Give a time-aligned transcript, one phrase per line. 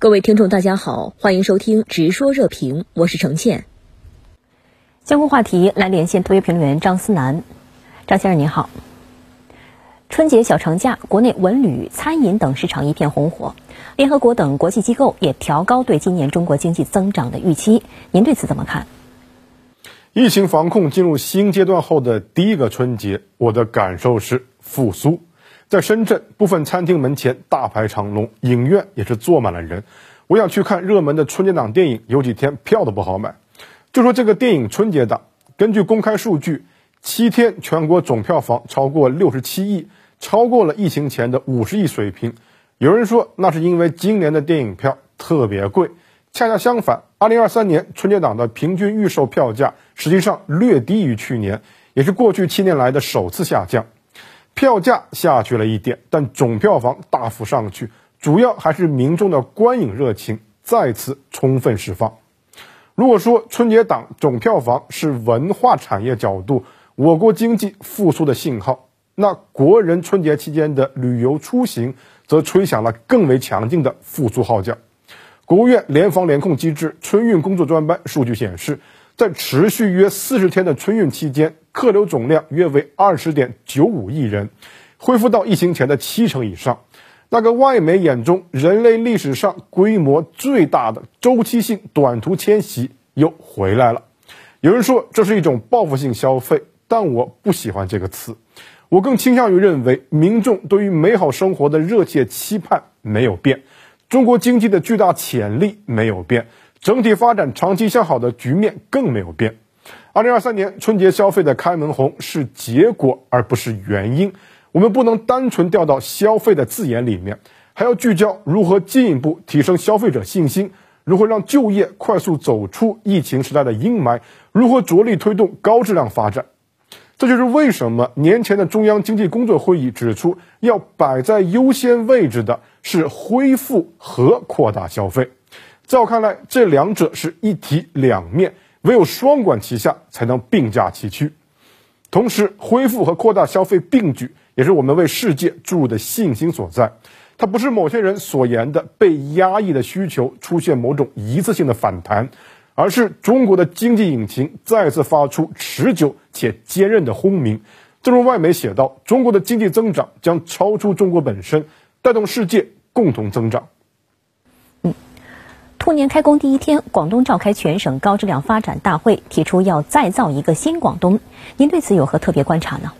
[0.00, 3.66] 各位听众，大家好，欢迎收听《直说热评》，我是程倩。
[5.04, 7.42] 相关话题来连线特约评论员张思南。
[8.06, 8.70] 张先生您好。
[10.08, 13.54] 春节小长假，国内文旅、餐饮等市场一片红火，
[13.96, 17.82] 联合国等国际机构也调高对今年中国经济增长的预期。
[18.10, 18.86] 您对此怎么看？
[20.14, 25.20] 疫情防控进入新阶段后的第一个春节，我的感受是复苏。
[25.70, 29.84] 在深圳，部分餐厅门前大排长龙，影院也是坐满了人。
[30.26, 33.36] 我想去看热门的春节档电影，有几天票都不好买。
[33.92, 35.20] 就说这个电影春节档，
[35.56, 36.64] 根据公开数据，
[37.02, 39.86] 七天全国总票房超过六十七亿，
[40.18, 42.34] 超过了疫情前的五十亿水平。
[42.78, 45.92] 有人说那是因为今年的电影票特别贵，
[46.32, 51.62] 恰恰相反，二零二三年春节档的平均预售票价实际上略低于去年，
[51.94, 53.86] 也是过去七年来的首次下降。
[54.60, 57.88] 票价下去了一点，但总票房大幅上去，
[58.20, 62.18] 主要还是民众的观影热情再次充分释放。
[62.94, 71.94] 如果说春节档总票房是文化产业角度我国经济复苏的信号，那国人春节期间的旅游出行
[72.26, 74.76] 则吹响了更为强劲的复苏号角。
[75.46, 78.78] 国务院联防联控机制春运工作专班数据显示，
[79.20, 81.56] 在持续约四十天的春运期间。
[81.72, 84.48] 客流总量约为二十点九五亿人，
[84.96, 86.80] 恢复到疫情前的七成以上。
[87.28, 94.04] 那个外媒眼中人类历史上规模最大的周期性短途迁徙又回来了。
[94.62, 98.38] 有人说这是一种报复性消费，但我不喜欢这个词。
[98.88, 103.64] 我更倾向于认为，民众对于美好生活的热切期盼没有变，
[104.08, 106.46] 中国经济的巨大潜力没有变，
[106.80, 109.58] 整体发展长期向好的局面更没有变。
[110.14, 114.32] 二零二三年春节消费的开门红是结果，而不是原因。
[114.72, 117.38] 我们不能单纯掉到消费的字眼里面，
[117.74, 120.72] 还要聚焦如何进一步提升消费者信心，
[121.04, 124.20] 如何让就业快速走出疫情时代的阴霾，
[124.52, 126.46] 如何着力推动高质量发展。
[127.18, 135.30] 这就是为什么年前的中央经济工作会议指出，要摆在优先位置的是恢复和扩大消费。
[135.90, 138.54] 在我看来，这两者是一体两面。
[138.82, 141.32] 唯有双管齐下，才能并驾齐驱。
[142.12, 146.92] 同时，恢复和扩大消费并举，也是我们为世界注入的信心所在。
[147.36, 152.28] 它不是某些人所言的被压抑的需求出现某种一次性的反弹，
[152.76, 157.62] 而是中国的经济引擎再次发出持久且坚韧的轰鸣。
[158.00, 161.64] 正如外媒写道：“中国的经济增长将超出中国本身，
[162.00, 163.66] 带动世界共同增长。”
[165.80, 171.20] 兔年开工第一天，广东召开全省高质量发展大会，提出要再造一个新广东。
[171.56, 172.92] 您对此有何特别观察呢？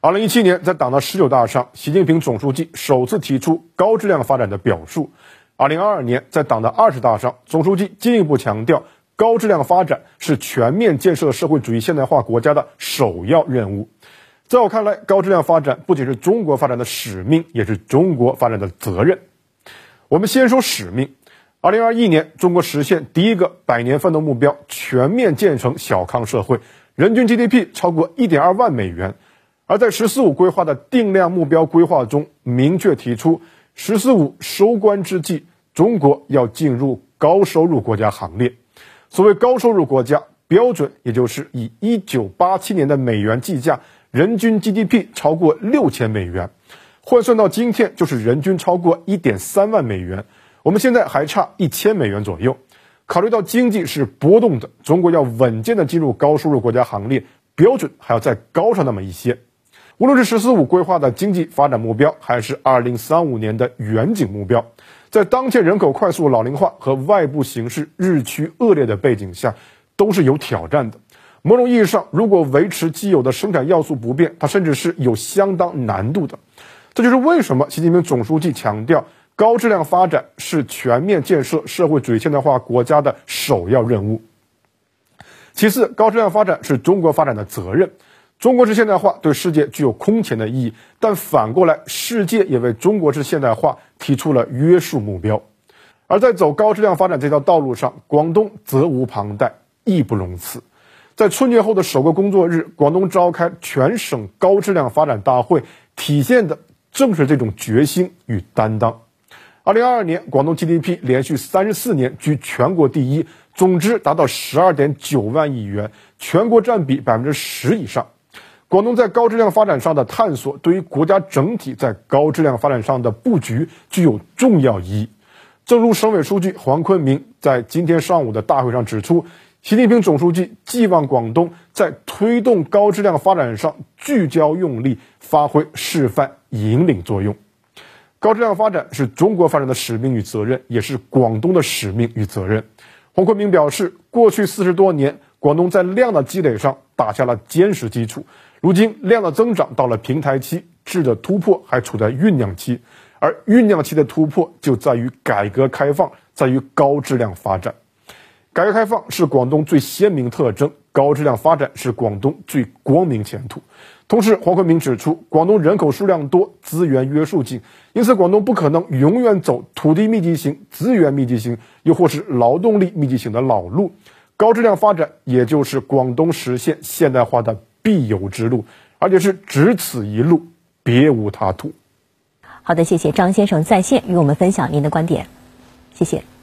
[0.00, 5.12] 二零一七年，在党的十九大上，习近平总书记首次提出高质量发展的表述。
[5.56, 8.82] 二零二二年，在党的二十大上，总书记进一步强调，
[9.14, 13.88] 高质量发展是全面建设社会主义现代化国家的首要任务。
[14.48, 19.20] 在我看来，高质量发展不仅是中国发展的使命，也是中国发展的责任。
[20.08, 21.14] 我们先说使命。
[21.64, 26.60] 二零二一年，中国实现第一个百年奋斗目标，全面建成小康社会，
[26.94, 29.14] 人均 GDP 超过一点二万美元。
[29.64, 33.40] 而在“十四五”规划的定量目标规划中，明确提出
[33.74, 38.52] “十四五”收官之际，中国要进入高收入国家行列。
[39.08, 43.80] 所谓高收入国家标准，也就是以一九八七年的美元计价，
[44.10, 46.50] 人均 GDP 超过六千美元，
[47.00, 50.26] 换算到今天就是人均超过一点三万美元。
[50.64, 52.56] 我们现在还差一千美元左右，
[53.04, 57.22] 考虑到经济是波动的，中国要稳健的进入高收入国家行列，
[57.54, 59.40] 标准还要再高上那么一些。
[59.98, 64.64] 无论是“十四五”规划的经济发展目标，还是二零三五年的远景目标，
[65.10, 69.54] 在当前人口快速老龄化和外部形势日趋恶劣的背景下，
[69.96, 70.98] 都是有挑战的。
[71.42, 76.38] 某种意义上，如果维持既有的生产要素不变，它甚至是有相当难度的。
[76.94, 79.04] 这就是为什么习近平总书记强调。
[79.36, 84.22] 高质量发展是全面建设社会主义现代化国家的首要任务。
[85.52, 87.90] 其次，高质量发展是中国发展的责任。
[88.38, 95.40] 中国式现代化对世界具有空前的意义，但反过来，世界也为中国式现代化提出了约束目标。
[96.06, 99.54] 而在走高质量发展这条道路上，广东责无旁贷，
[99.84, 100.62] 义不容辞。
[101.16, 105.62] 在春节后的首个工作日，广东召开全省高质量发展大会，
[105.96, 106.58] 体现的
[106.92, 109.00] 正是这种决心与担当。
[109.66, 113.24] 二零二二年，广东 GDP 连续三十四年居全国第一，
[113.54, 118.08] 总值达到十二点九万亿元，全国占比百分之十以上。
[118.68, 125.08] 广东在高质量发展上的探索，对于国家整体在高质量发展上的布局具有重要意义。
[125.64, 129.24] 正如省委书记黄坤明在今天上午的大会上指出，
[129.62, 137.34] 习近平总书记寄望广东在推动高质量发展上聚焦用力，发挥示范引领作用。
[138.24, 142.64] 高质量发展是中国发展的使命与责任，也是广东的使命与责任。
[143.12, 148.24] 黄坤明表示，过去四十多年，广东在量的积累上打下了坚实基础，
[148.62, 152.80] 如今量的增长到了平台期，质的突破还处在酝酿期。
[153.18, 157.74] 而酝酿期的突破就在于改革开放，在于高质量发展。
[158.54, 163.60] 改革开放是广东最鲜明特征，高质量发展是广东最光明前途。
[164.06, 167.62] 同时，黄坤明指出，广东人口数量多，资源约束紧，
[167.94, 173.92] 因此广东不可能永远走土地密集型、资源密集型，又或是劳动力密集型的老路。
[174.36, 178.66] 高质量发展也就是广东实现现代化的必由之路，
[178.98, 180.42] 而且是只此一路，
[180.82, 181.72] 别无他途。
[182.62, 185.26] 好的，谢谢张先生在线与我们分享您的观点，
[185.94, 186.33] 谢谢。